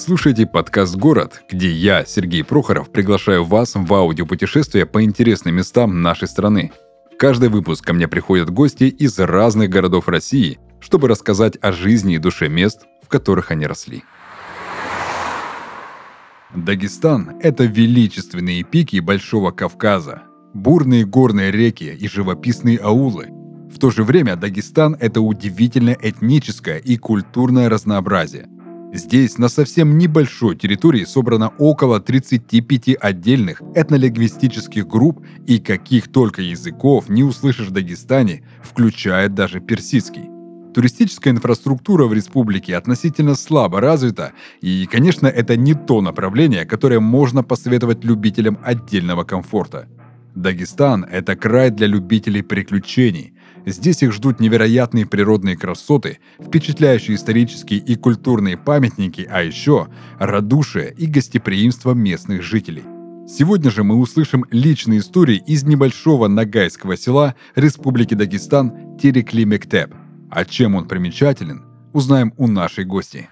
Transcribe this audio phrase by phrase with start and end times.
[0.00, 6.26] Слушаете подкаст «Город», где я, Сергей Прохоров, приглашаю вас в аудиопутешествие по интересным местам нашей
[6.26, 6.72] страны.
[7.18, 12.18] Каждый выпуск ко мне приходят гости из разных городов России, чтобы рассказать о жизни и
[12.18, 14.02] душе мест, в которых они росли.
[16.54, 20.22] Дагестан– это величественные пики Большого Кавказа,
[20.54, 23.28] бурные горные реки и живописные аулы.
[23.70, 28.48] В то же время Дагестан– это удивительное этническое и культурное разнообразие.
[28.92, 37.08] Здесь на совсем небольшой территории собрано около 35 отдельных этнолингвистических групп и каких только языков
[37.08, 40.28] не услышишь в Дагестане, включая даже персидский.
[40.74, 47.44] Туристическая инфраструктура в республике относительно слабо развита, и, конечно, это не то направление, которое можно
[47.44, 49.88] посоветовать любителям отдельного комфорта.
[50.34, 53.34] Дагестан– это край для любителей приключений.
[53.66, 61.06] Здесь их ждут невероятные природные красоты, впечатляющие исторические и культурные памятники, а еще радушие и
[61.06, 62.84] гостеприимство местных жителей.
[63.28, 69.94] Сегодня же мы услышим личные истории из небольшого нагайского села Республики Дагестан Терекли-Мектеп–
[70.30, 73.28] а чем он примечателен, узнаем у нашей гости.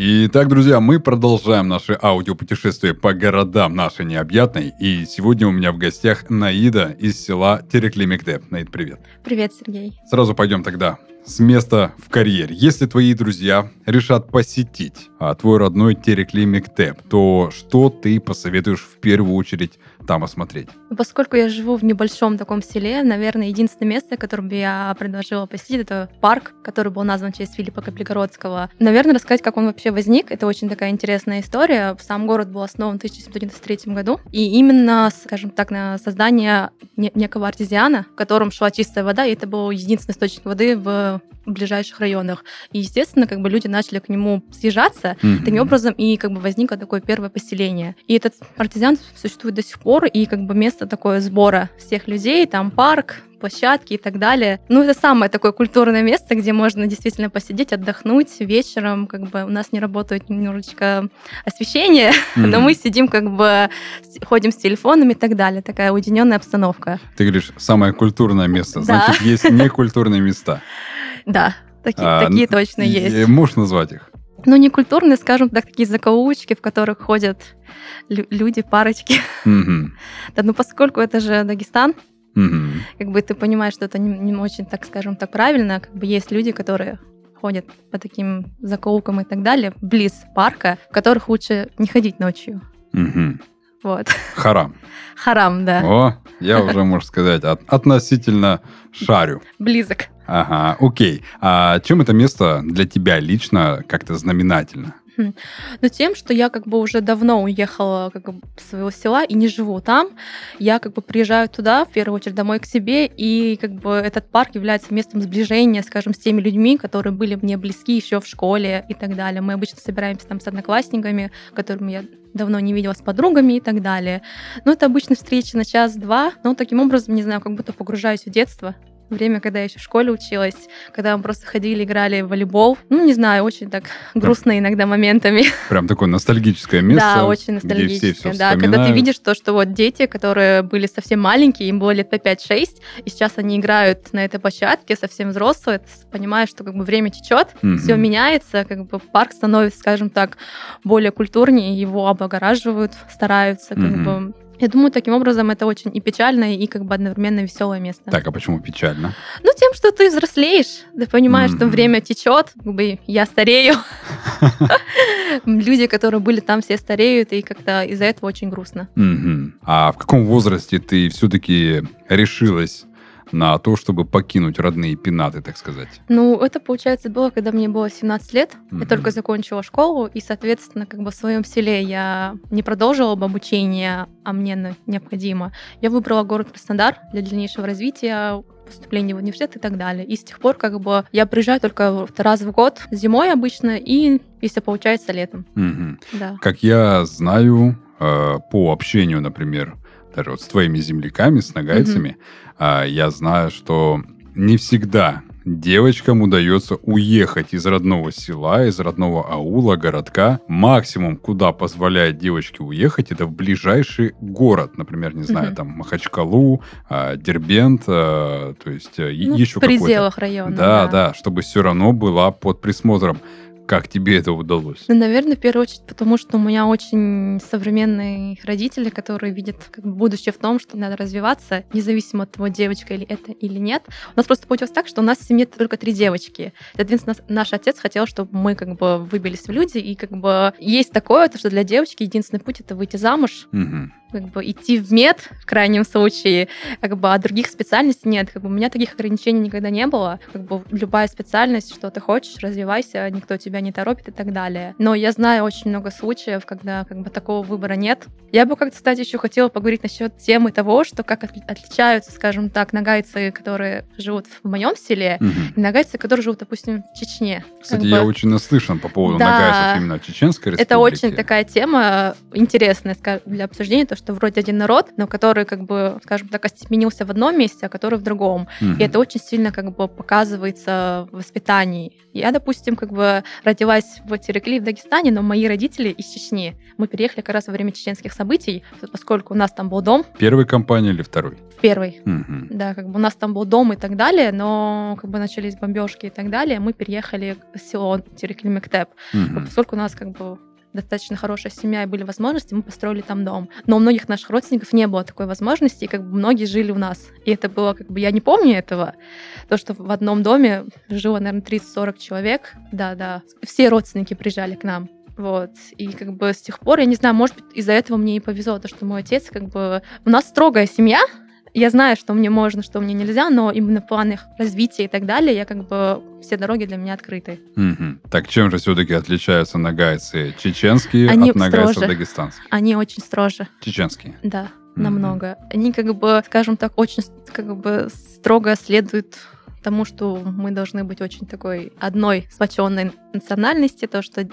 [0.00, 4.72] Итак, друзья, мы продолжаем наше аудиопутешествие по городам нашей необъятной.
[4.78, 8.48] И сегодня у меня в гостях Наида из села Тереклимектеп.
[8.52, 9.00] Наид, привет.
[9.24, 9.98] Привет, Сергей.
[10.08, 12.54] Сразу пойдем тогда с места в карьере.
[12.54, 19.00] Если твои друзья решат посетить а, твой родной Терекли Мектеп, то что ты посоветуешь в
[19.00, 20.68] первую очередь там осмотреть?
[20.90, 25.46] Ну, поскольку я живу в небольшом таком селе, наверное, единственное место, которое бы я предложила
[25.46, 28.70] посетить, это парк, который был назван в честь Филиппа Каплигородского.
[28.78, 30.32] Наверное, рассказать, как он вообще возник.
[30.32, 31.96] Это очень такая интересная история.
[32.00, 34.18] Сам город был основан в 1793 году.
[34.32, 39.46] И именно, скажем так, на создание некого артезиана, в котором шла чистая вода, и это
[39.46, 41.20] был единственный источник воды в
[41.52, 42.44] ближайших районах.
[42.72, 45.38] И, естественно, как бы люди начали к нему съезжаться, mm-hmm.
[45.38, 47.96] таким образом и как бы возникло такое первое поселение.
[48.06, 52.46] И этот артезиан существует до сих пор, и как бы место такое сбора всех людей,
[52.46, 54.60] там парк, площадки и так далее.
[54.68, 59.06] Ну, это самое такое культурное место, где можно действительно посидеть, отдохнуть вечером.
[59.06, 61.08] Как бы у нас не работает немножечко
[61.44, 62.46] освещение, mm-hmm.
[62.46, 63.70] но мы сидим как бы,
[64.24, 65.62] ходим с телефонами и так далее.
[65.62, 67.00] Такая уединенная обстановка.
[67.16, 68.82] Ты говоришь, самое культурное место.
[68.82, 70.60] Значит, есть некультурные места.
[71.26, 73.28] Да, таки, а, такие точно есть.
[73.28, 74.10] Можешь назвать их?
[74.48, 77.54] Ну, не культурные, скажем так, такие закоулочки, в которых ходят
[78.08, 79.20] люди, парочки.
[79.44, 79.88] Mm-hmm.
[80.34, 81.92] Да, ну, поскольку это же Дагестан,
[82.34, 82.70] mm-hmm.
[82.98, 85.80] как бы ты понимаешь, что это не, не очень, так скажем так, правильно.
[85.80, 86.98] Как бы есть люди, которые
[87.38, 92.62] ходят по таким закоулкам и так далее, близ парка, в которых лучше не ходить ночью.
[92.94, 93.42] Mm-hmm.
[93.82, 94.08] Вот.
[94.34, 94.76] Харам.
[95.14, 95.82] Харам, да.
[95.84, 99.42] О, я уже, можно сказать, от, относительно шарю.
[99.58, 100.06] Близок.
[100.28, 101.24] Ага, окей.
[101.40, 104.94] А чем это место для тебя лично как-то знаменательно?
[105.16, 109.48] Ну, тем, что я как бы уже давно уехала как бы, своего села и не
[109.48, 110.10] живу там.
[110.58, 114.30] Я как бы приезжаю туда, в первую очередь, домой к себе, и как бы этот
[114.30, 118.84] парк является местом сближения, скажем, с теми людьми, которые были мне близки еще в школе
[118.88, 119.40] и так далее.
[119.40, 123.82] Мы обычно собираемся там с одноклассниками, которыми я давно не видела с подругами и так
[123.82, 124.22] далее.
[124.64, 128.30] Но это обычно встречи на час-два, но таким образом, не знаю, как будто погружаюсь в
[128.30, 128.76] детство,
[129.10, 130.56] время, когда я еще в школе училась,
[130.92, 132.78] когда мы просто ходили, играли в волейбол.
[132.88, 135.44] Ну, не знаю, очень так грустно иногда моментами.
[135.68, 137.14] Прям такое ностальгическое место.
[137.14, 138.34] Да, очень ностальгическое.
[138.34, 142.10] Да, когда ты видишь то, что вот дети, которые были совсем маленькие, им было лет
[142.10, 142.66] по 5-6,
[143.04, 147.10] и сейчас они играют на этой площадке, совсем взрослые, ты понимаешь, что как бы время
[147.10, 147.76] течет, mm-hmm.
[147.78, 150.36] все меняется, как бы парк становится, скажем так,
[150.84, 154.26] более культурнее, его облагораживают, стараются, как mm-hmm.
[154.28, 158.10] бы я думаю, таким образом это очень и печальное, и как бы одновременно веселое место.
[158.10, 159.14] Так, а почему печально?
[159.42, 161.56] Ну, тем, что ты взрослеешь, ты понимаешь, mm-hmm.
[161.56, 163.74] что время течет, как бы я старею.
[165.44, 168.88] Люди, которые были там, все стареют, и как-то из-за этого очень грустно.
[169.62, 172.84] А в каком возрасте ты все-таки решилась
[173.32, 176.00] на то, чтобы покинуть родные пенаты, так сказать?
[176.08, 178.50] Ну, это, получается, было, когда мне было 17 лет.
[178.52, 178.80] Mm-hmm.
[178.80, 183.26] Я только закончила школу, и, соответственно, как бы в своем селе я не продолжила бы
[183.26, 185.52] обучение, а мне необходимо.
[185.80, 190.04] Я выбрала город Краснодар для дальнейшего развития, поступления в университет и так далее.
[190.04, 194.20] И с тех пор как бы я приезжаю только раз в год, зимой обычно, и,
[194.40, 195.46] если получается, летом.
[195.56, 196.18] Угу.
[196.18, 196.36] Да.
[196.40, 199.76] Как я знаю, э, по общению, например,
[200.26, 202.16] вот с твоими земляками, с нагайцами,
[202.58, 202.88] mm-hmm.
[202.88, 204.02] я знаю, что
[204.34, 205.22] не всегда
[205.56, 210.40] девочкам удается уехать из родного села, из родного аула, городка.
[210.48, 214.76] Максимум, куда позволяет девочке уехать, это в ближайший город.
[214.76, 215.56] Например, не знаю, Мгм.
[215.56, 220.54] там Махачкалу, а, Дербент, а, то есть э, Ну, еще в пределах района.
[220.54, 223.18] Да, да, чтобы все равно была под присмотром.
[223.68, 224.86] Как тебе это удалось?
[224.88, 229.84] Ну, наверное, в первую очередь, потому что у меня очень современные родители, которые видят как
[229.84, 233.82] бы, будущее в том, что надо развиваться, независимо от того, девочка или это или нет.
[234.14, 236.54] У нас просто получилось так, что у нас в семье только три девочки.
[236.76, 240.90] Соответственно, наш отец хотел, чтобы мы как бы выбились в люди, и как бы есть
[240.90, 243.92] такое, то, что для девочки единственный путь— это выйти замуж, Мгм.
[244.10, 246.48] Как бы идти в мед в крайнем случае,
[246.80, 248.30] как бы, а других специальностей нет.
[248.32, 250.18] Как бы у меня таких ограничений никогда не было.
[250.32, 254.74] Как бы любая специальность, что ты хочешь, развивайся, никто тебя не торопит и так далее.
[254.78, 258.06] Но я знаю очень много случаев, когда как бы такого выбора нет.
[258.32, 262.50] Я бы как-то, кстати, еще хотела поговорить насчет темы того, что как отли- отличаются, скажем
[262.50, 265.52] так, нагайцы, которые живут в моем селе, Мгм.
[265.56, 267.44] и нагайцы, которые живут, допустим, в Чечне.
[267.60, 269.26] Кстати, Как я бы- очень наслышан по поводу Да.
[269.30, 270.62] нагайцев именно Чеченской республики.
[270.62, 272.96] это очень такая тема интересная
[273.26, 277.10] для обсуждения, то, что вроде один народ, но который, как бы, скажем так, остепенился в
[277.10, 278.48] одном месте, а который в другом.
[278.60, 278.78] Мгм.
[278.78, 281.92] И это очень сильно как бы показывается в воспитании.
[282.12, 286.56] Я, допустим, как бы родилась в Терекли в Дагестане, но мои родители из Чечни.
[286.78, 288.62] Мы переехали как раз во время чеченских событий,
[288.92, 291.36] поскольку у нас там был дом Первой компании или второй?
[291.58, 292.00] в первый.
[292.04, 292.48] Мгм.
[292.50, 295.56] Да, как бы у нас там был дом и так далее, но как бы начались
[295.56, 298.88] бомбежки и так далее, мы переехали в село Терекли-Мектеп.
[299.12, 299.44] Мгм.
[299.44, 300.38] Поскольку у нас как бы
[300.72, 303.48] достаточно хорошая семья и были возможности, мы построили там дом.
[303.66, 306.78] Но у многих наших родственников не было такой возможности, и как бы многие жили у
[306.78, 307.08] нас.
[307.24, 308.94] И это было как бы, я не помню этого,
[309.48, 314.88] то, что в одном доме жило, наверное, 30-40 человек, да-да, все родственники приезжали к нам.
[315.16, 315.50] Вот.
[315.76, 318.20] И как бы с тех пор, я не знаю, может быть, из-за этого мне и
[318.20, 319.82] повезло, то, что мой отец как бы...
[320.04, 321.00] У нас строгая семья,
[321.58, 325.06] я знаю, что мне можно, что мне нельзя, но именно в планах развития и так
[325.06, 326.02] далее, я как бы...
[326.20, 327.40] Все дороги для меня открыты.
[327.54, 328.00] Мгм.
[328.10, 331.88] Так чем же все-таки отличаются нагайцы чеченские Они от нагайцев строже.
[331.94, 332.42] дагестанских?
[332.50, 333.46] Они очень строже.
[333.60, 334.16] Чеченские.
[334.24, 334.82] Да, Мгм.
[334.82, 335.36] намного.
[335.52, 339.16] Они как бы, скажем так, очень как бы строго следуют
[339.62, 344.28] тому, что мы должны быть очень такой одной сплоченной национальности, то, что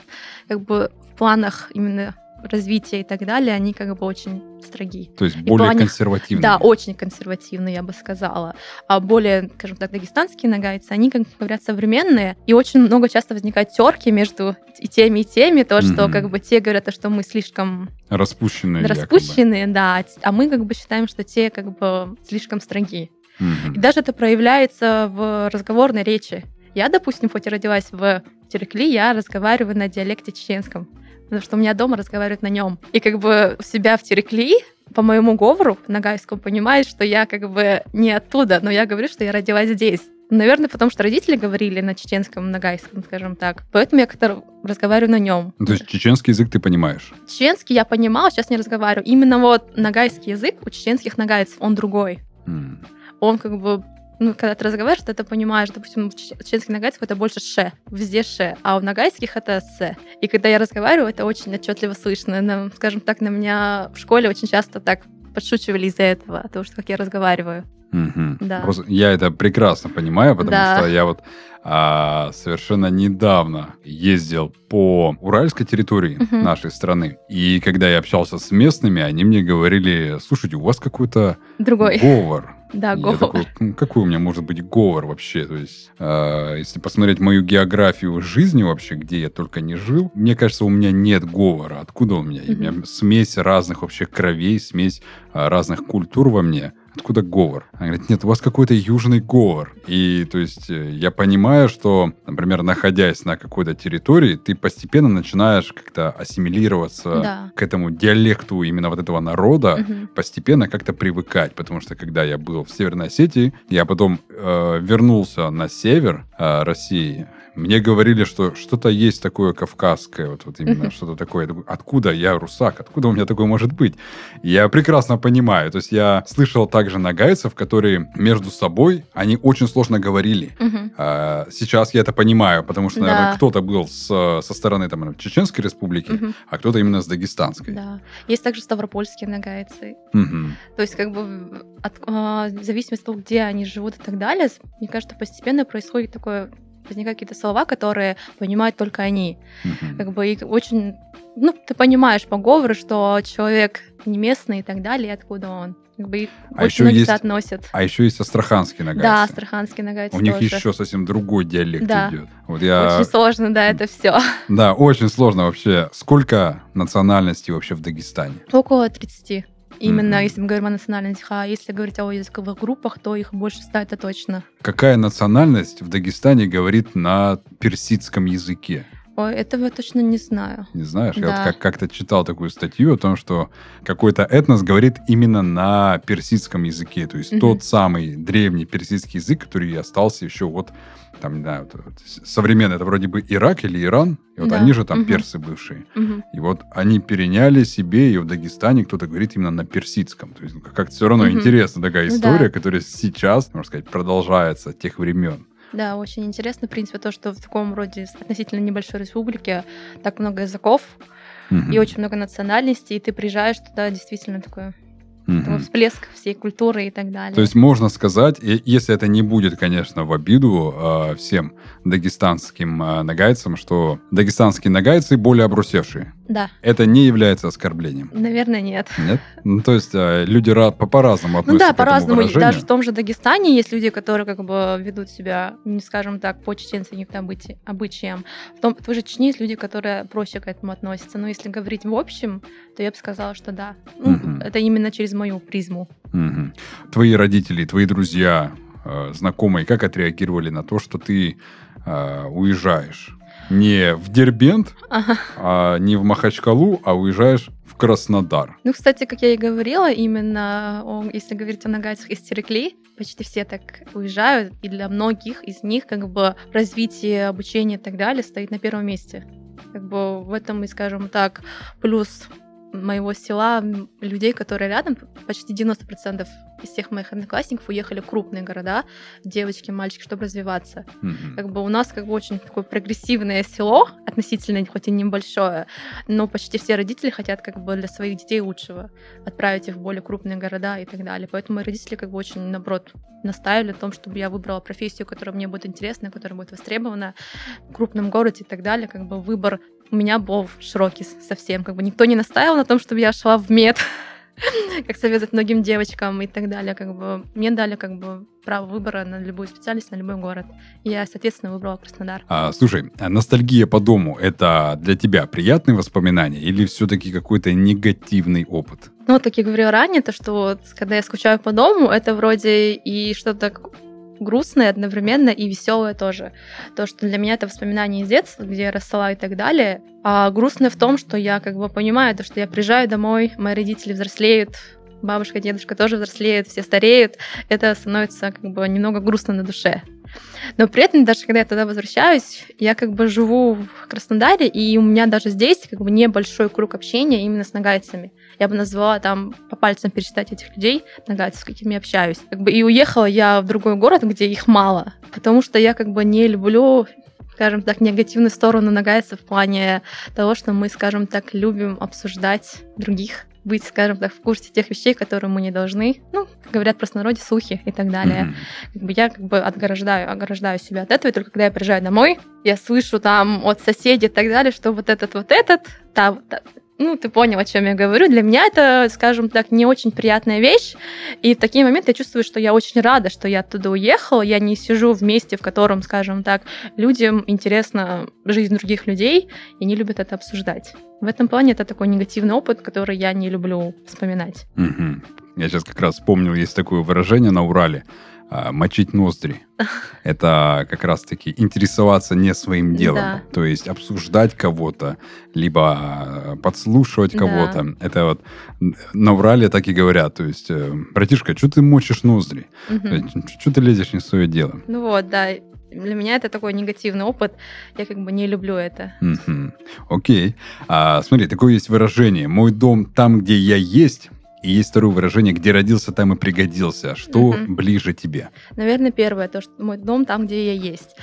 [0.47, 2.15] как бы в планах именно
[2.47, 5.09] развития и так далее, они как бы очень строги.
[5.17, 6.41] То есть более плане- консервативные.
[6.41, 8.55] Да, очень консервативные, я бы сказала.
[8.87, 13.69] А более, скажем так, дагестанские нагайцы, они, как говорят, современные, и очень много часто возникает
[13.71, 16.11] терки между и теми, и теми, то, что Мгм.
[16.11, 19.01] как бы те говорят, что мы слишком Распущенные якобы.
[19.01, 23.11] распущенные, да, а мы как бы считаем, что те как бы слишком строги.
[23.39, 23.73] Мгм.
[23.73, 26.43] И даже это проявляется в разговорной речи.
[26.73, 30.87] Я, допустим, хоть и родилась в Терекли, я разговариваю на диалекте чеченском,
[31.25, 32.79] потому что у меня дома разговаривают на нем.
[32.93, 34.55] И как бы себя в Терекли
[34.93, 39.07] по моему говору на гайском понимает, что я как бы не оттуда, но я говорю,
[39.07, 40.01] что я родилась здесь.
[40.29, 43.63] Наверное, потому что родители говорили на чеченском, на гайском, скажем так.
[43.71, 45.53] Поэтому я как-то разговариваю на нем.
[45.59, 47.13] Ну, То есть чеченский язык ты понимаешь?
[47.27, 49.05] Чеченский я понимала, сейчас не разговариваю.
[49.05, 52.21] Именно вот нагайский язык у чеченских нагайцев, он другой.
[52.47, 52.79] М.
[53.19, 53.83] Он как бы
[54.19, 55.69] ну, когда ты разговариваешь, ты это понимаешь.
[55.69, 59.97] Допустим, в чечен- чеченских это больше ше, везде ше, а у нагайских это се.
[60.21, 62.41] И когда я разговариваю, это очень отчетливо слышно.
[62.41, 65.01] На- скажем так, на меня в школе очень часто так
[65.33, 67.65] подшучивали из-за этого, того, что как я разговариваю.
[67.91, 68.37] Мгм.
[68.41, 68.59] Да.
[68.61, 70.77] Просто я это прекрасно понимаю, потому Да.
[70.79, 71.21] что я вот
[71.67, 76.43] а, совершенно недавно ездил по уральской территории Мгм.
[76.43, 77.17] нашей страны.
[77.27, 81.97] И когда я общался с местными, они мне говорили, слушайте, у вас какой-то Другой.
[81.97, 82.55] говор.
[82.75, 83.17] Да, говор.
[83.17, 85.45] такой, «М, какой у меня может быть говор вообще?
[85.45, 90.35] То есть, э, если посмотреть мою географию жизни вообще, где я только не жил, мне
[90.35, 91.79] кажется, у меня нет говора.
[91.79, 92.41] Откуда у меня?
[92.47, 95.01] У меня смесь разных вообще кровей, смесь
[95.33, 96.73] а, разных культур во мне.
[96.95, 97.65] Откуда говор?
[97.73, 99.73] Она говорит, нет, у вас какой-то южный говор.
[99.87, 105.73] И, то есть, э, я понимаю, что, например, находясь на какой-то территории, ты постепенно начинаешь
[105.73, 107.51] как-то ассимилироваться Да.
[107.55, 110.07] к этому диалекту именно вот этого народа, Мгм.
[110.15, 115.49] постепенно как-то привыкать, потому что когда я был в Северной Осетии, я потом э, вернулся
[115.49, 121.15] на север э, России, мне говорили, что что-то есть такое кавказское, вот, вот именно что-то
[121.15, 121.47] такое.
[121.67, 122.81] Откуда я русак?
[122.81, 123.95] Откуда у меня такое может быть?
[124.43, 125.71] Я прекрасно понимаю.
[125.71, 130.51] То есть я слышал также нагайцев, которые между собой, они очень сложно говорили.
[130.97, 133.35] А, Сейчас я это понимаю, потому что, наверное, Да.
[133.37, 136.33] кто-то был с- со стороны там, Чеченской республики, Мгм.
[136.49, 137.73] а кто-то именно с Дагестанской.
[137.73, 137.99] Да.
[138.27, 139.95] Есть также ставропольские нагайцы.
[140.13, 140.55] Мгм.
[140.75, 144.17] То есть, как бы от, а, в зависимости от того, где они живут и так
[144.19, 144.47] далее,
[144.79, 146.49] мне кажется, постепенно происходит такое
[146.87, 149.39] возникают какие-то слова, которые понимают только они.
[149.63, 149.97] Мгм.
[149.97, 150.93] Как бы и очень,
[151.35, 155.75] ну, ты понимаешь по говору, что человек не местный и так далее, и откуда он.
[155.97, 157.69] Как бы А очень еще многие есть соотносят.
[157.71, 159.03] А еще есть астраханский нагайцы.
[159.03, 160.45] Да, астраханский нагайцы У них тоже.
[160.55, 162.09] еще совсем другой диалект Да.
[162.09, 162.27] идет.
[162.47, 164.17] Вот я, Очень сложно, да, это все.
[164.49, 165.89] да, очень сложно вообще.
[165.93, 168.35] Сколько национальностей вообще в Дагестане?
[168.51, 169.45] Около 30.
[169.79, 170.23] Именно Мгм.
[170.23, 173.81] если мы говорим о национальностях, а если говорить о языковых группах, то их больше ста,
[173.81, 174.43] это точно.
[174.61, 178.85] Какая национальность в Дагестане говорит на персидском языке?
[179.17, 180.67] Ой, этого я точно не знаю.
[180.73, 181.35] Не знаешь, я Да.
[181.37, 183.49] вот как- как-то читал такую статью о том, что
[183.85, 187.07] какой-то этнос говорит именно на персидском языке.
[187.07, 187.39] То есть Мгм.
[187.41, 190.71] тот самый древний персидский язык, который остался еще вот
[191.21, 191.93] там, не знаю, вот, вот
[192.73, 194.57] это вроде бы Ирак или Иран, и вот Да.
[194.59, 195.07] они же там Мгм.
[195.07, 195.85] персы бывшие.
[195.95, 196.25] Мгм.
[196.33, 200.33] И вот они переняли себе, и в Дагестане кто-то говорит именно на персидском.
[200.33, 201.37] То есть как-то все равно Мгм.
[201.39, 202.49] интересна такая Ну история, да.
[202.49, 205.47] которая сейчас, можно сказать, продолжается от тех времен.
[205.73, 209.63] Да, очень интересно, в принципе, то, что в таком роде относительно небольшой республике
[210.03, 210.81] так много языков
[211.49, 211.71] Мгм.
[211.71, 214.41] и очень много национальностей, и ты приезжаешь туда, действительно
[215.27, 215.43] Мгм.
[215.43, 217.33] такой всплеск всей культуры и так далее.
[217.35, 221.53] То есть можно сказать, если это не будет, конечно, в обиду э, всем
[221.83, 226.13] дагестанским э, нагайцам, что дагестанские нагайцы более обрусевшие.
[226.27, 228.09] Да, Это не является оскорблением.
[228.13, 228.87] наверное, нет.
[228.97, 229.19] Нет?
[229.43, 232.15] Ну, то есть э, люди ра- по- по-разному Ну относятся да, к этому по-разному.
[232.15, 232.39] выражению.
[232.41, 236.43] Даже в том же Дагестане есть люди, которые как бы ведут себя, не скажем так,
[236.43, 238.25] по чеченским обыти- обычаям.
[238.57, 241.17] В том, в той же Чечне есть люди, которые проще к этому относятся.
[241.17, 242.41] Но если говорить в общем,
[242.75, 243.75] то я бы сказала, что да.
[243.99, 244.41] Ну, Мгм.
[244.41, 245.87] Это именно через мою призму.
[246.11, 246.53] Мгм.
[246.91, 248.51] Твои родители, твои друзья,
[248.83, 251.37] э, знакомые, как отреагировали на то, что ты
[251.85, 253.15] э, уезжаешь?
[253.49, 255.17] Не в Дербент, Ага.
[255.37, 258.57] а не в Махачкалу, а уезжаешь в Краснодар.
[258.63, 263.23] Ну, кстати, как я и говорила, именно о- если говорить о нагайцах из Терекли, почти
[263.23, 263.61] все так
[263.93, 268.59] уезжают, и для многих из них как бы развитие, обучение и так далее стоит на
[268.59, 269.25] первом месте.
[269.73, 271.41] Как бы в этом и, скажем так,
[271.81, 272.27] плюс
[272.73, 273.63] моего села,
[274.01, 276.27] людей, которые рядом, почти 90%
[276.63, 278.83] из всех моих одноклассников уехали в крупные города,
[279.23, 280.85] девочки, мальчики, чтобы развиваться.
[281.01, 281.35] Мгм.
[281.35, 285.67] Как бы у нас как бы очень такое прогрессивное село, относительно хоть и небольшое,
[286.07, 288.89] но почти все родители хотят как бы для своих детей лучшего,
[289.25, 291.27] отправить их в более крупные города и так далее.
[291.31, 292.93] Поэтому мои родители как бы очень, наоборот,
[293.23, 297.15] настаивали на том, чтобы я выбрала профессию, которая мне будет интересна, которая будет востребована
[297.67, 298.87] в крупном городе и так далее.
[298.87, 299.59] Как бы выбор
[299.95, 301.63] у меня был широкий совсем.
[301.63, 303.77] Как бы никто не настаивал на том, чтобы я шла в мед,
[304.87, 306.75] как советуют многим девочкам и так далее.
[306.75, 310.45] Как бы мне дали как бы право выбора на любую специальность, на любой город.
[310.83, 312.23] Я, соответственно, выбрала Краснодар.
[312.27, 318.45] А, слушай, а ностальгия по дому это для тебя приятные воспоминания или все-таки какой-то негативный
[318.45, 318.91] опыт?
[319.07, 322.13] Ну, вот, как я говорила ранее, то, что вот, когда я скучаю по дому, это
[322.13, 323.53] вроде и что-то
[324.19, 326.31] грустное одновременно и веселое тоже.
[326.75, 329.81] То, что для меня это воспоминания из детства, где я росла и так далее.
[330.03, 333.55] А грустное в том, что я как бы понимаю, то, что я приезжаю домой, мои
[333.55, 334.55] родители взрослеют,
[335.05, 337.17] бабушка, дедушка тоже взрослеют, все стареют.
[337.49, 339.81] Это становится как бы немного грустно на душе.
[340.57, 344.77] Но при этом, даже когда я туда возвращаюсь, я как бы живу в Краснодаре, и
[344.77, 348.13] у меня даже здесь как бы небольшой круг общения именно с нагайцами.
[348.39, 352.19] Я бы назвала там по пальцам пересчитать этих людей, нагайцев, с какими я общаюсь.
[352.29, 355.89] Как бы и уехала я в другой город, где их мало, потому что я как
[355.89, 356.87] бы не люблю
[357.35, 359.81] скажем так, негативную сторону нагайцев в плане
[360.15, 364.93] того, что мы, скажем так, любим обсуждать других, быть, скажем так, в курсе тех вещей,
[364.93, 366.01] которые мы не должны.
[366.11, 368.23] Ну, как говорят просто народе, слухи и так далее.
[368.25, 368.35] Мгм.
[368.73, 371.81] Как бы я как бы отграждаю, ограждаю себя от этого, и только когда я приезжаю
[371.83, 375.61] домой, я слышу там от соседей и так далее, что вот этот, вот этот,
[375.93, 376.41] та, та-
[376.77, 378.09] ну, ты понял, о чем я говорю.
[378.09, 380.75] Для меня это, скажем так, не очень приятная вещь.
[381.21, 384.21] И в такие моменты я чувствую, что я очень рада, что я оттуда уехала.
[384.21, 386.41] Я не сижу в месте, в котором, скажем так,
[386.75, 389.29] людям интересна жизнь других людей
[389.59, 390.73] и не любят это обсуждать.
[390.99, 394.45] В этом плане это такой негативный опыт, который я не люблю вспоминать.
[394.55, 395.03] Мгм.
[395.37, 397.83] Я сейчас как раз вспомнил, есть такое выражение на Урале
[398.51, 399.41] мочить ноздри.
[400.03, 403.01] Это как раз-таки интересоваться не своим делом.
[403.01, 403.21] Да.
[403.33, 404.97] То есть обсуждать кого-то,
[405.33, 407.19] либо а, подслушивать Да.
[407.19, 407.75] кого-то.
[407.79, 408.21] Это вот
[408.61, 410.15] н- на Урале так и говорят.
[410.15, 412.47] То есть, э, братишка, что ты мочишь ноздри?
[412.69, 413.09] Мгм.
[413.39, 414.61] Что ты лезешь не в свое дело?
[414.67, 415.29] Ну вот, да.
[415.71, 417.33] Для меня это такой негативный опыт.
[417.77, 418.93] Я как бы не люблю это.
[419.01, 419.53] Мгм.
[419.89, 420.35] Окей.
[420.69, 422.27] А, смотри, такое есть выражение.
[422.29, 424.09] Мой дом там, где я есть.
[424.45, 426.95] И есть второе выражение, где родился, там и пригодился.
[426.95, 427.55] Что Мгм.
[427.55, 428.29] ближе тебе?
[428.55, 430.95] Наверное, первое, то, что мой дом там, где я есть.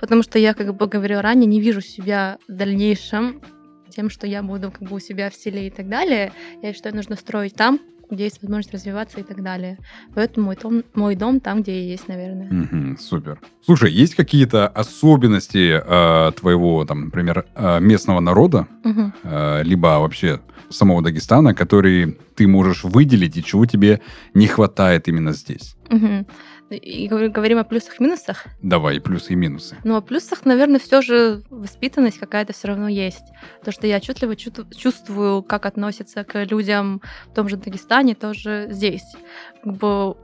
[0.00, 3.40] Потому что я, как бы говорила ранее, не вижу себя в дальнейшем
[3.88, 6.32] тем, что я буду как бы у себя в селе и так далее.
[6.60, 7.78] Я считаю, нужно строить там,
[8.10, 9.78] где есть возможность развиваться и так далее.
[10.14, 12.48] Поэтому мой дом, мой дом там, где я есть, наверное.
[12.50, 13.38] Мгм, супер.
[13.64, 19.12] Слушай, есть какие-то особенности э, твоего, там, например, э, местного народа, Мгм.
[19.22, 24.00] э, либо вообще самого Дагестана, которые ты можешь выделить и чего тебе
[24.34, 25.76] не хватает именно здесь?
[25.90, 26.26] Мгм.
[26.70, 28.44] И говори- говорим о плюсах и минусах.
[28.62, 29.76] Давай, плюсы и минусы.
[29.84, 33.24] Ну, о плюсах, наверное, все же воспитанность какая-то все равно есть.
[33.64, 38.68] То, что я отчетливо чувствую- чувствую, как относятся к людям в том же Дагестане, тоже
[38.70, 39.14] здесь.
[39.64, 40.14] Как бы,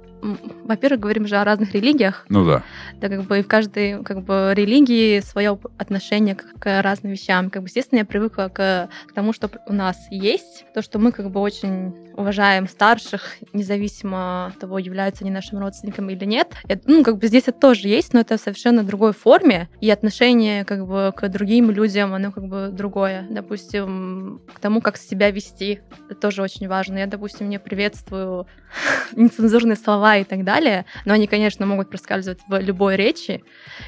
[0.64, 2.62] во-первых, говорим же о разных религиях, Ну да.
[3.00, 7.50] да, как бы и в каждой как бы религии свое отношение к, к разным вещам.
[7.50, 11.12] Как бы, естественно, я привыкла к, к тому, что у нас есть, то, что мы
[11.12, 16.54] как бы очень уважаем старших, независимо от того, являются они нашим родственником или нет.
[16.68, 19.90] Это, ну, как бы здесь это тоже есть, но это в совершенно другой форме, и
[19.90, 23.26] отношение как бы к другим людям, оно как бы другое.
[23.30, 26.98] Допустим, к тому, как себя вести, это тоже очень важно.
[26.98, 28.46] Я, допустим, не приветствую
[29.12, 33.42] нецензурные слова и так далее, но они, конечно, могут проскальзывать в любой речи,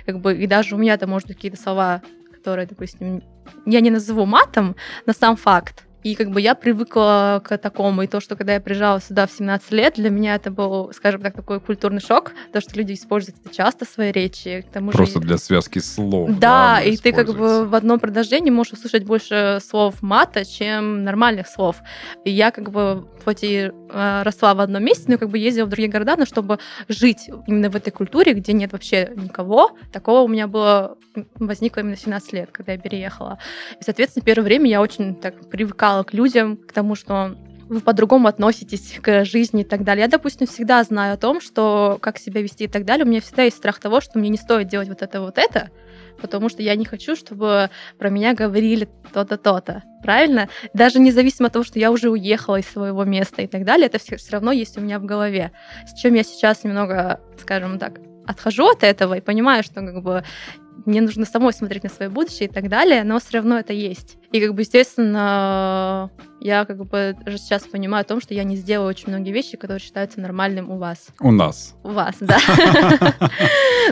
[0.04, 2.02] как бы, и даже у меня это может какие-то слова,
[2.32, 3.22] которые, допустим,
[3.64, 5.85] я не назову матом, но сам факт.
[6.06, 9.32] И как бы я привыкла к такому, и то, что когда я приезжала сюда в
[9.32, 13.40] 17 лет, для меня это был, скажем так, такой культурный шок, то, что люди используют
[13.44, 14.64] это часто в своей речи.
[14.68, 16.30] К тому же Просто для связки слов.
[16.38, 21.02] да, оно и ты как бы в одном предложении можешь услышать больше слов мата, чем
[21.02, 21.78] нормальных слов.
[22.24, 25.66] И я как бы хоть и э, росла в одном месте, но как бы ездила
[25.66, 30.20] в другие города, но чтобы жить именно в этой культуре, где нет вообще никого, такого
[30.20, 30.96] у меня было
[31.34, 33.38] возникло именно в 17 лет, когда я переехала.
[33.80, 37.36] И, соответственно, первое время я очень так привыкала к людям, к тому, что
[37.68, 40.02] вы по-другому относитесь к жизни и так далее.
[40.02, 43.04] Я, допустим, всегда знаю о том, что как себя вести и так далее.
[43.04, 45.70] У меня всегда есть страх того, что мне не стоит делать вот это вот это,
[46.20, 49.82] потому что я не хочу, чтобы про меня говорили то-то, то-то.
[50.02, 50.48] Правильно?
[50.74, 53.98] Даже независимо от того, что я уже уехала из своего места и так далее, это
[53.98, 55.50] все, равно есть у меня в голове.
[55.86, 60.24] С чем я сейчас немного, скажем так, отхожу от этого и понимаю, что как бы
[60.84, 64.18] мне нужно самой смотреть на свое будущее и так далее, но все равно это есть.
[64.30, 68.56] И как бы, естественно, я как бы уже сейчас понимаю о том, что я не
[68.56, 71.08] сделаю очень многие вещи, которые считаются нормальным у вас.
[71.20, 71.74] У нас.
[71.82, 72.38] У вас, да.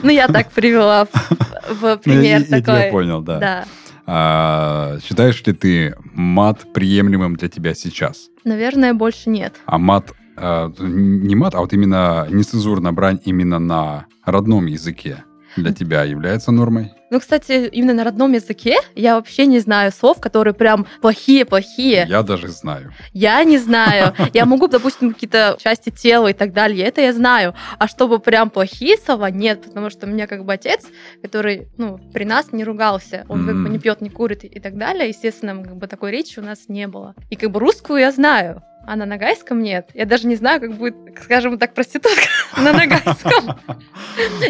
[0.02, 2.90] Ну, я так привела в- Ну, я- пример я такой.
[2.90, 3.38] понял, да.
[3.38, 3.64] Да.
[4.06, 8.28] А, считаешь ли ты мат приемлемым для тебя сейчас?
[8.44, 9.54] Наверное, больше нет.
[9.64, 15.24] А мат, а, не мат, а вот именно нецензурная брань именно на родном языке
[15.56, 16.92] для тебя является нормой?
[17.10, 22.06] Ну, кстати, именно на родном языке я вообще не знаю слов, которые прям плохие-плохие.
[22.08, 22.92] Я даже знаю.
[23.12, 24.14] Я не знаю.
[24.32, 27.54] Я могу, допустим, какие-то части тела и так далее, это я знаю.
[27.78, 30.86] А чтобы прям плохие слова, нет, потому что у меня как бы отец,
[31.22, 34.76] который, ну, при нас не ругался, он как бы не пьет, не курит и так
[34.76, 37.14] далее, естественно, как бы такой речи у нас не было.
[37.30, 39.90] И как бы русскую я знаю, а на нагайском нет.
[39.94, 43.58] Я даже не знаю, как будет, скажем так, проститутка на нагайском.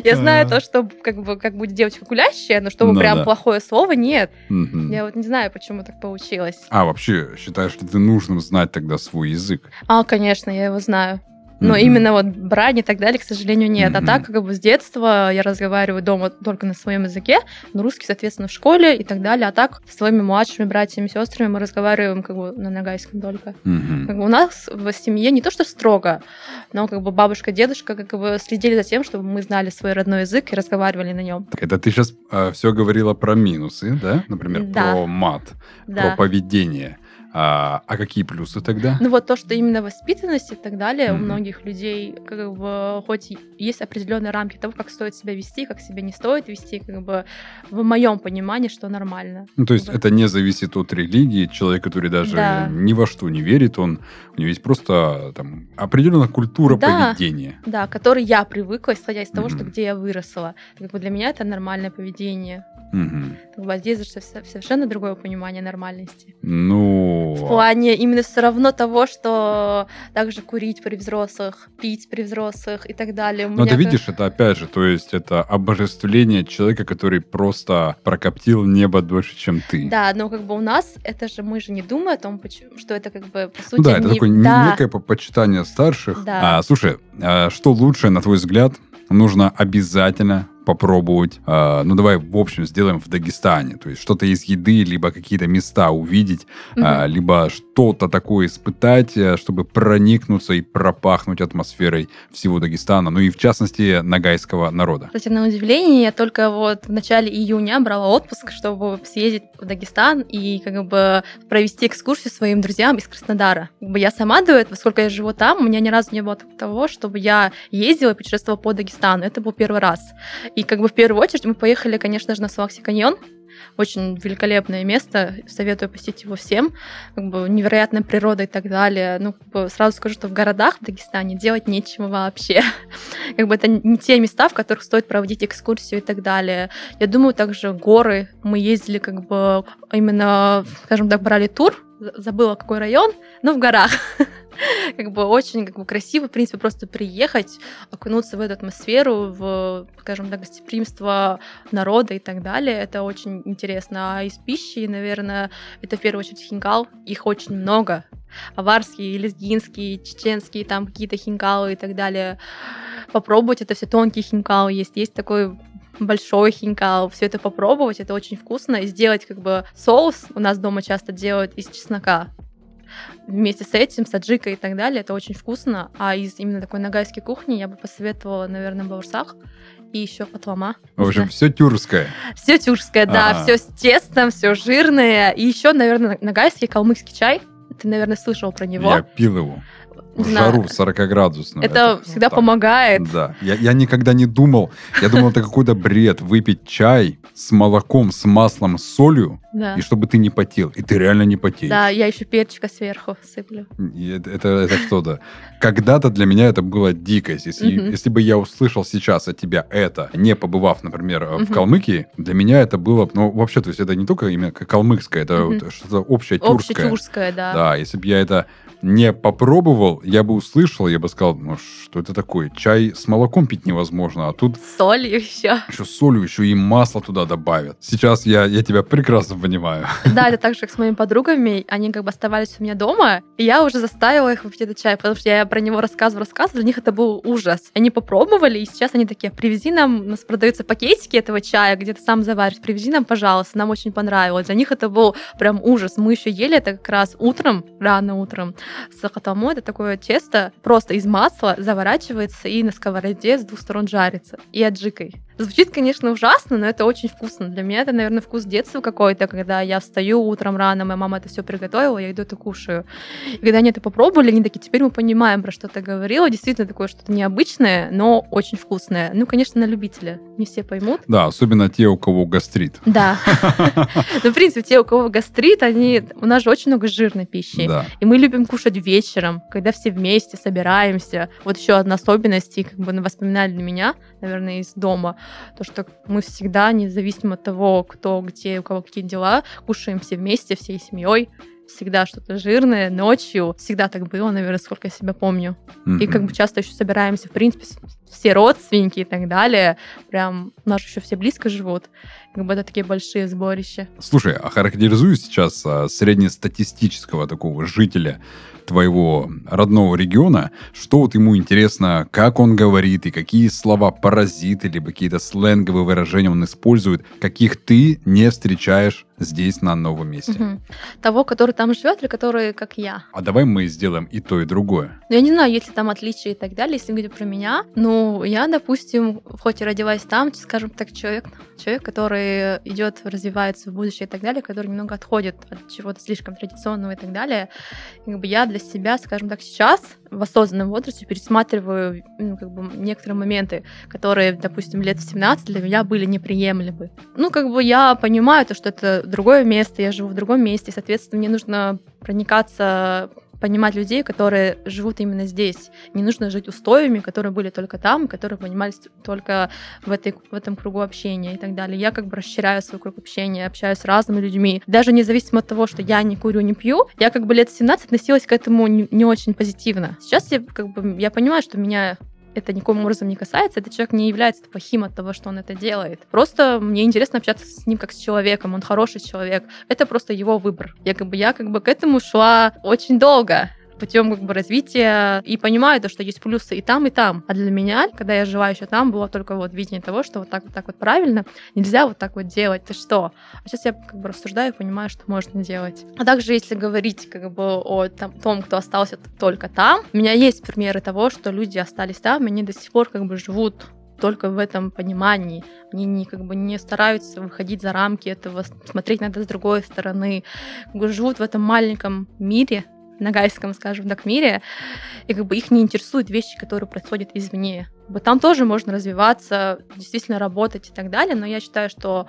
[0.05, 3.61] Я знаю то, что как бы как будет девочка гулящая, но чтобы Ну прям плохое
[3.61, 4.31] слово нет.
[4.49, 6.61] Я вот не знаю, почему так получилось.
[6.71, 9.71] А вообще, считаешь ли ты нужным знать тогда свой язык?
[9.87, 11.21] А, конечно, я его знаю.
[11.65, 11.79] Но Мгм.
[11.79, 13.93] именно вот брань и так далее, к сожалению, нет.
[13.93, 14.05] Мгм.
[14.05, 17.39] А так, как бы с детства я разговариваю дома только на своем языке,
[17.73, 19.49] но русский, соответственно, в школе и так далее.
[19.49, 23.55] А так со своими младшими братьями, сестрами мы разговариваем как бы на нагайском только.
[23.65, 24.07] Мгм.
[24.07, 26.23] Как бы у нас в семье не то что строго,
[26.73, 30.21] но как бы бабушка, дедушка как бы следили за тем, чтобы мы знали свой родной
[30.23, 31.47] язык и разговаривали на нем.
[31.59, 32.15] Это ты сейчас
[32.53, 34.25] все говорила про минусы, да?
[34.29, 34.93] Например, Да.
[34.93, 35.43] про мат,
[35.87, 36.03] Да.
[36.03, 36.99] про поведение.
[37.37, 38.97] А, а какие плюсы тогда?
[39.01, 41.25] Ну вот то, что именно воспитанность и так далее у Мгм.
[41.25, 46.01] многих людей, как бы, хоть есть определенные рамки того, как стоит себя вести, как себя
[46.03, 47.25] не стоит вести, как бы
[47.73, 49.47] в моем понимании, что нормально.
[49.57, 49.93] Ну, то есть бы.
[49.95, 51.47] это не зависит от религии.
[51.47, 52.69] Человек, который даже Да.
[52.69, 53.99] ни во что не верит, он,
[54.37, 57.15] у него есть просто там определенная культура Да.
[57.17, 57.57] поведения.
[57.67, 60.55] Да, которой я привыкла, исходя из того, что где я выросла.
[60.79, 62.65] Как бы для меня это нормальное поведение.
[62.93, 63.37] Мгм.
[63.57, 66.37] Как бы, а здесь же совершенно другое понимание нормальности.
[66.43, 72.89] Ну, В плане именно все равно того, что также курить при взрослых, пить при взрослых
[72.91, 73.49] и так далее.
[73.49, 78.65] Ну ты как- видишь, это опять же, то есть это обожествление человека, который просто прокоптил
[78.65, 79.89] небо дольше, чем ты.
[79.89, 82.77] Да, но как бы у нас это же мы же не думаем о том, почему-
[82.79, 86.25] что это как бы по сути да, это не- такое да, некое по- почитание старших.
[86.25, 86.59] Да.
[86.59, 88.75] А, слушай, а что лучше, на твой взгляд,
[89.11, 94.45] нужно обязательно попробовать, э, ну давай в общем сделаем в Дагестане, то есть что-то из
[94.45, 96.47] еды, либо какие-то места увидеть,
[96.77, 96.85] угу.
[96.85, 103.31] э, либо что-то такое испытать, э, чтобы проникнуться и пропахнуть атмосферой всего Дагестана, ну и
[103.31, 105.07] в частности нагайского народа.
[105.07, 110.21] Кстати, на удивление, я только вот в начале июня брала отпуск, чтобы съездить в Дагестан
[110.21, 113.71] и как бы провести экскурсию своим друзьям из Краснодара.
[113.81, 116.23] Как бы я сама до этого, сколько я живу там, у меня ни разу не
[116.23, 119.25] было того, чтобы я ездила и путешествовала по Дагестану.
[119.25, 120.01] Это был первый раз.
[120.55, 123.17] И как бы в первую очередь мы поехали, конечно же, на Салахси каньон.
[123.77, 126.73] Очень великолепное место, советую посетить его всем.
[127.15, 129.19] Как бы невероятная природа и так далее.
[129.21, 132.63] Ну, как бы сразу скажу, что в городах в Дагестане делать нечего вообще.
[133.37, 136.71] Как бы это не те места, в которых стоит проводить экскурсию и так далее.
[137.01, 138.29] Я думаю, также горы.
[138.43, 141.85] Мы ездили как бы именно, скажем так, брали тур
[142.17, 143.13] забыла какой район,
[143.43, 143.91] но в горах.
[144.97, 147.59] как бы очень как бы красиво, в принципе, просто приехать,
[147.91, 151.41] окунуться в эту атмосферу, в, скажем так, гостеприимство
[151.71, 152.77] народа и так далее.
[152.77, 154.19] Это очень интересно.
[154.19, 155.51] А из пищи, наверное,
[155.83, 156.89] это в первую очередь хинкал.
[157.07, 158.05] Их очень много.
[158.57, 162.39] Аварские, лезгинские, чеченские, там какие-то хинкалы и так далее.
[163.13, 164.97] Попробовать это все тонкие хинкалы есть.
[164.97, 165.57] Есть такой
[166.01, 170.59] большой хинкал, все это попробовать, это очень вкусно, и сделать как бы соус, у нас
[170.59, 172.29] дома часто делают из чеснока,
[173.27, 176.81] вместе с этим, с аджикой и так далее, это очень вкусно, а из именно такой
[176.81, 179.37] нагайской кухни я бы посоветовала, наверное, баурсах,
[179.93, 180.75] и еще патлама.
[180.97, 182.09] В общем, все тюркское.
[182.35, 183.45] Все тюркское, да, А-а-а.
[183.45, 185.31] все с тестом, все жирное.
[185.31, 187.41] И еще, наверное, нагайский калмыцкий чай.
[187.81, 188.91] Ты, наверное, слышал про него.
[188.91, 189.63] Я пил его
[190.17, 191.65] в жару 40-градусную.
[191.65, 192.37] Это, это всегда так.
[192.37, 193.03] помогает.
[193.13, 193.35] Да.
[193.41, 194.71] Я, я никогда не думал.
[195.03, 196.21] Я думал, это какой-то бред.
[196.21, 199.75] Выпить чай с молоком, с маслом, с солью, да.
[199.75, 200.73] и чтобы ты не потел.
[200.75, 201.71] И ты реально не потеешь.
[201.71, 203.67] Да, я еще перчика сверху сыплю.
[203.79, 205.21] это, это, это что-то.
[205.61, 207.47] Когда-то для меня это было дикость.
[207.47, 212.35] Если, если бы я услышал сейчас от тебя это, не побывав, например, в Калмыкии, для
[212.35, 213.09] меня это было...
[213.15, 216.77] Ну, вообще, то есть это не только именно калмыцкое, это что-то общее тюркское.
[216.77, 217.53] Общее тюркское, да.
[217.55, 218.47] Да, если бы я это
[218.85, 222.51] не попробовал, я бы услышал, я бы сказал, ну что это такое?
[222.51, 224.57] Чай с молоком пить невозможно, а тут...
[224.77, 225.59] Солью еще.
[225.69, 227.79] Еще солью, еще и масло туда добавят.
[227.81, 229.87] Сейчас я, я тебя прекрасно понимаю.
[230.15, 231.65] Да, это так же, как с моими подругами.
[231.69, 234.97] Они как бы оставались у меня дома, и я уже заставила их выпить этот чай,
[234.97, 237.71] потому что я про него рассказывала, рассказывала, для них это был ужас.
[237.75, 241.95] Они попробовали, и сейчас они такие, привези нам, у нас продаются пакетики этого чая, где
[241.95, 244.47] ты сам заваришь, привези нам, пожалуйста, нам очень понравилось.
[244.47, 245.97] Для них это был прям ужас.
[245.97, 248.55] Мы еще ели это как раз утром, рано утром,
[248.91, 253.89] с хатамо это такое тесто просто из масла заворачивается и на сковороде с двух сторон
[253.89, 254.39] жарится.
[254.53, 255.24] И аджикой.
[255.37, 257.49] Звучит, конечно, ужасно, но это очень вкусно.
[257.49, 261.29] Для меня это, наверное, вкус детства какой-то, когда я встаю утром рано, моя мама это
[261.29, 262.85] все приготовила, я иду это кушаю.
[263.33, 266.31] И когда они это попробовали, они такие, теперь мы понимаем, про что ты говорила.
[266.31, 269.11] Действительно, такое что-то необычное, но очень вкусное.
[269.13, 270.21] Ну, конечно, на любителя.
[270.39, 271.01] Не все поймут.
[271.09, 272.81] Да, особенно те, у кого гастрит.
[272.87, 273.19] Да.
[274.23, 276.03] Ну, в принципе, те, у кого гастрит, они...
[276.21, 277.69] У нас же очень много жирной пищи.
[278.01, 281.29] И мы любим кушать вечером, когда все вместе собираемся.
[281.45, 285.17] Вот еще одна особенность, и как бы воспоминали для меня, наверное, из дома
[285.57, 290.17] то, что мы всегда, независимо от того, кто где, у кого какие дела, кушаем все
[290.17, 291.29] вместе, всей семьей,
[291.69, 293.55] всегда что-то жирное ночью.
[293.59, 295.57] Всегда так было, наверное, сколько я себя помню.
[295.87, 295.99] Mm-hmm.
[296.03, 297.65] И как бы часто еще собираемся, в принципе,
[298.11, 299.77] все родственники и так далее.
[300.11, 301.85] Прям у нас еще все близко живут.
[302.35, 303.89] Как бы это такие большие сборища.
[303.99, 308.21] Слушай, а характеризую сейчас а, среднестатистического такого жителя
[308.67, 314.87] твоего родного региона, что вот ему интересно, как он говорит и какие слова паразиты, либо
[314.87, 320.33] какие-то сленговые выражения он использует, каких ты не встречаешь здесь, на новом месте.
[320.33, 320.61] Угу.
[321.01, 323.05] Того, который там живет, или который, как я.
[323.13, 325.01] А давай мы сделаем и то, и другое.
[325.09, 327.65] Ну, я не знаю, есть ли там отличия и так далее, если говорить про меня.
[327.75, 333.75] Ну, я, допустим, хоть и родилась там, скажем так, человек, человек, который идет, развивается в
[333.75, 337.49] будущее и так далее, который немного отходит от чего-то слишком традиционного и так далее.
[338.07, 339.83] И, как бы я для себя, скажем так, сейчас
[340.15, 345.61] в осознанном возрасте пересматриваю ну, как бы некоторые моменты, которые, допустим, лет в 17 для
[345.61, 346.91] меня были неприемлемы.
[347.17, 350.73] Ну, как бы я понимаю то, что это другое место, я живу в другом месте,
[350.73, 353.11] соответственно, мне нужно проникаться
[353.45, 355.71] понимать людей, которые живут именно здесь.
[355.93, 359.51] Не нужно жить устоями, которые были только там, которые понимались только
[359.85, 361.79] в, этой, в этом кругу общения и так далее.
[361.79, 364.63] Я как бы расширяю свой круг общения, общаюсь с разными людьми.
[364.67, 367.85] Даже независимо от того, что я не курю, не пью, я как бы лет 17
[367.85, 369.99] относилась к этому не, не очень позитивно.
[370.01, 371.99] Сейчас я как бы я понимаю, что меня
[372.35, 375.55] это никаким образом не касается, этот человек не является плохим от того, что он это
[375.55, 376.01] делает.
[376.11, 379.45] Просто мне интересно общаться с ним как с человеком, он хороший человек.
[379.69, 380.75] Это просто его выбор.
[380.85, 383.51] Я как бы, я как бы к этому шла очень долго
[383.85, 387.23] путем как бы развития и понимаю то, что есть плюсы и там, и там.
[387.29, 390.31] А для меня, когда я жила еще там, было только вот видение того, что вот
[390.31, 392.65] так вот так вот правильно, нельзя вот так вот делать.
[392.65, 393.13] Ты что?
[393.45, 395.85] А сейчас я как бы рассуждаю и понимаю, что можно делать.
[395.99, 400.13] А также, если говорить как бы о там, том, кто остался только там, у меня
[400.13, 403.67] есть примеры того, что люди остались там, и они до сих пор как бы живут
[404.01, 405.45] только в этом понимании.
[405.73, 409.63] Они не, как бы не стараются выходить за рамки этого, смотреть на это с другой
[409.63, 410.25] стороны.
[410.75, 412.65] Живут в этом маленьком мире,
[413.01, 414.43] нагайском, скажем так, мире,
[415.07, 417.69] и как бы их не интересуют вещи, которые происходят извне.
[417.89, 422.07] Бы там тоже можно развиваться, действительно работать и так далее, но я считаю, что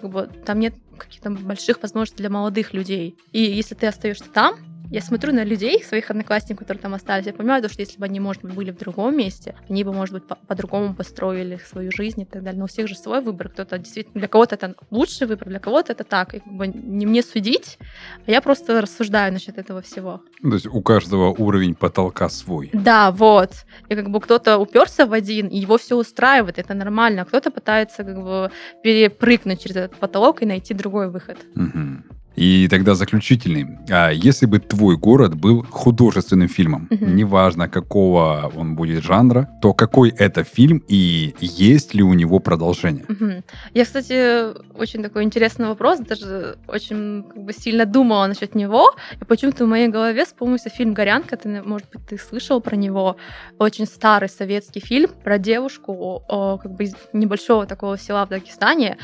[0.00, 3.16] как бы, там нет каких-то больших возможностей для молодых людей.
[3.32, 4.54] И если ты остаешься там,
[4.90, 8.18] я смотрю на людей, своих одноклассников, которые там остались, я понимаю, что если бы они,
[8.18, 12.24] может быть, были в другом месте, они бы, может быть, по-другому построили свою жизнь и
[12.24, 12.58] так далее.
[12.58, 13.48] Но у всех же свой выбор.
[13.50, 16.34] Кто-то действительно, для кого-то это лучший выбор, для кого-то это так.
[16.34, 17.78] И как бы не мне судить,
[18.26, 20.22] а я просто рассуждаю насчет этого всего.
[20.42, 22.70] То есть у каждого уровень потолка свой.
[22.72, 23.52] Да, вот.
[23.88, 27.22] И как бы кто-то уперся в один, и его все устраивает, это нормально.
[27.22, 28.50] А кто-то пытается как бы
[28.82, 31.38] перепрыгнуть через этот потолок и найти другой выход.
[31.54, 32.19] Угу.
[32.40, 33.78] И тогда заключительный.
[33.90, 37.04] А если бы твой город был художественным фильмом, угу.
[37.04, 43.04] неважно какого он будет жанра, то какой это фильм и есть ли у него продолжение?
[43.10, 43.42] Угу.
[43.74, 48.94] Я, кстати, очень такой интересный вопрос, даже очень как бы, сильно думала насчет него.
[49.20, 51.36] И почему-то в моей голове вспомнился фильм «Горянка».
[51.36, 53.16] Ты, может быть, ты слышал про него.
[53.58, 58.96] Очень старый советский фильм про девушку о, как бы из небольшого такого села в Дагестане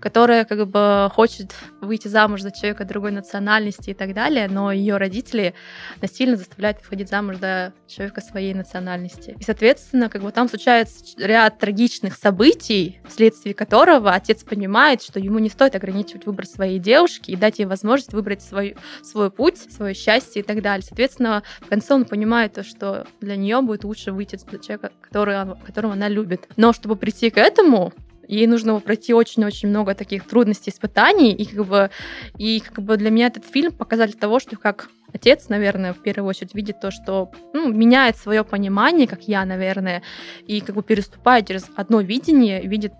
[0.00, 4.96] которая как бы хочет выйти замуж за человека другой национальности и так далее, но ее
[4.96, 5.54] родители
[6.00, 9.36] насильно заставляют выходить замуж за человека своей национальности.
[9.38, 15.38] И, соответственно, как бы там случается ряд трагичных событий, вследствие которого отец понимает, что ему
[15.38, 19.94] не стоит ограничивать выбор своей девушки и дать ей возможность выбрать свой, свой путь, свое
[19.94, 20.84] счастье и так далее.
[20.86, 25.56] Соответственно, в конце он понимает то, что для нее будет лучше выйти за человека, который,
[25.64, 26.48] которого она любит.
[26.56, 27.92] Но чтобы прийти к этому,
[28.36, 31.90] ей нужно пройти очень-очень много таких трудностей, испытаний, и как бы,
[32.38, 36.28] и как бы для меня этот фильм показатель того, что как отец, наверное, в первую
[36.28, 40.02] очередь видит то, что ну, меняет свое понимание, как я, наверное,
[40.46, 42.92] и как бы переступает через одно видение, видит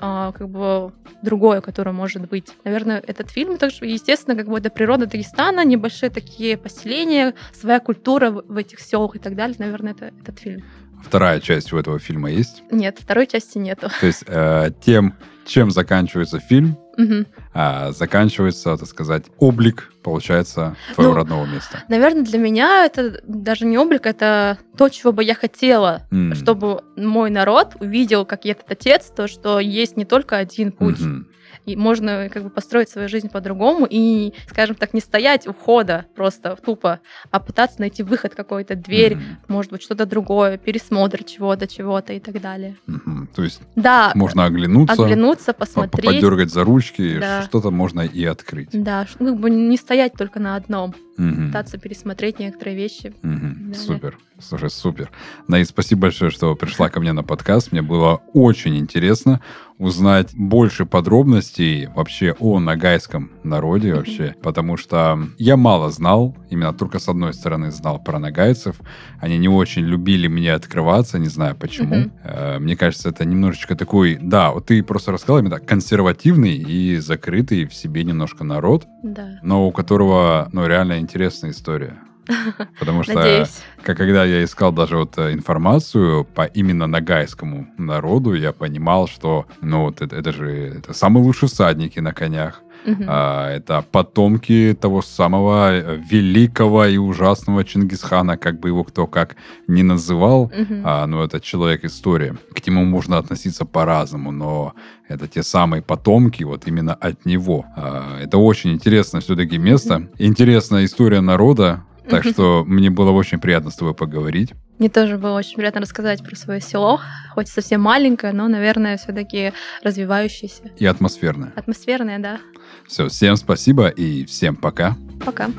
[0.00, 2.46] а, как бы другое, которое может быть.
[2.64, 8.30] Наверное, этот фильм также, естественно, как бы это природа Дагестана, небольшие такие поселения, своя культура
[8.30, 9.56] в этих селах и так далее.
[9.58, 10.64] Наверное, это этот фильм.
[11.02, 12.62] Вторая часть у этого фильма есть?
[12.70, 13.90] Нет, второй части нету.
[14.00, 15.14] То есть э, тем,
[15.46, 17.24] чем заканчивается фильм, угу.
[17.54, 21.82] э, заканчивается, так сказать, облик, получается, твоего ну, родного места.
[21.88, 26.34] Наверное, для меня это даже не облик, это то, чего бы я хотела, mm.
[26.34, 30.98] чтобы мой народ увидел, как этот отец, то, что есть не только один путь.
[30.98, 31.24] Mm-hmm
[31.68, 36.06] и можно как бы построить свою жизнь по-другому и, скажем так, не стоять у входа
[36.14, 37.00] просто тупо,
[37.30, 39.48] а пытаться найти выход какой-то, дверь, mm-hmm.
[39.48, 42.76] может быть, что-то другое, пересмотр чего-то, чего-то и так далее.
[42.88, 43.26] Mm-hmm.
[43.34, 46.06] То есть да, можно оглянуться, оглянуться, посмотреть.
[46.06, 47.42] Подергать за ручки, да.
[47.42, 48.70] что-то можно и открыть.
[48.72, 51.46] Да, ну, как бы не стоять только на одном угу.
[51.46, 53.14] пытаться пересмотреть некоторые вещи.
[53.22, 53.74] Угу.
[53.74, 54.18] Супер.
[54.40, 55.10] Слушай, супер.
[55.48, 57.72] Наид, спасибо большое, что пришла ко мне на подкаст.
[57.72, 59.40] Мне было очень интересно
[59.78, 66.98] узнать больше подробностей вообще о нагайском народе вообще, потому что я мало знал, именно только
[66.98, 68.76] с одной стороны знал про нагайцев.
[69.20, 72.10] Они не очень любили мне открываться, не знаю почему.
[72.24, 77.66] Э, мне кажется, это немножечко такой, да, вот ты просто рассказал именно консервативный и закрытый
[77.66, 79.38] в себе немножко народ, да.
[79.42, 81.98] но у которого, ну, реально интересная история.
[82.78, 83.48] Потому что,
[83.82, 89.46] как, когда я искал даже вот э, информацию по именно нагайскому народу, я понимал, что,
[89.62, 92.62] ну, вот это, это же это самые лучшие всадники на конях.
[92.84, 93.04] Uh-huh.
[93.06, 99.36] А, это потомки того самого э, великого и ужасного Чингисхана, как бы его кто как
[99.66, 100.82] не называл, uh-huh.
[100.84, 102.36] а, но это человек-история.
[102.54, 104.74] К нему можно относиться по-разному, но
[105.08, 107.66] это те самые потомки вот именно от него.
[107.76, 110.08] А, это очень интересно все-таки место.
[110.18, 114.54] Интересная история народа, так что мне было очень приятно с тобой поговорить.
[114.78, 119.52] Мне тоже было очень приятно рассказать про свое село, хоть совсем маленькое, но, наверное, все-таки
[119.82, 120.70] развивающееся.
[120.76, 121.52] И атмосферное.
[121.56, 122.38] Атмосферное, да.
[122.86, 124.96] Все, всем спасибо и всем пока.
[125.24, 125.50] Пока.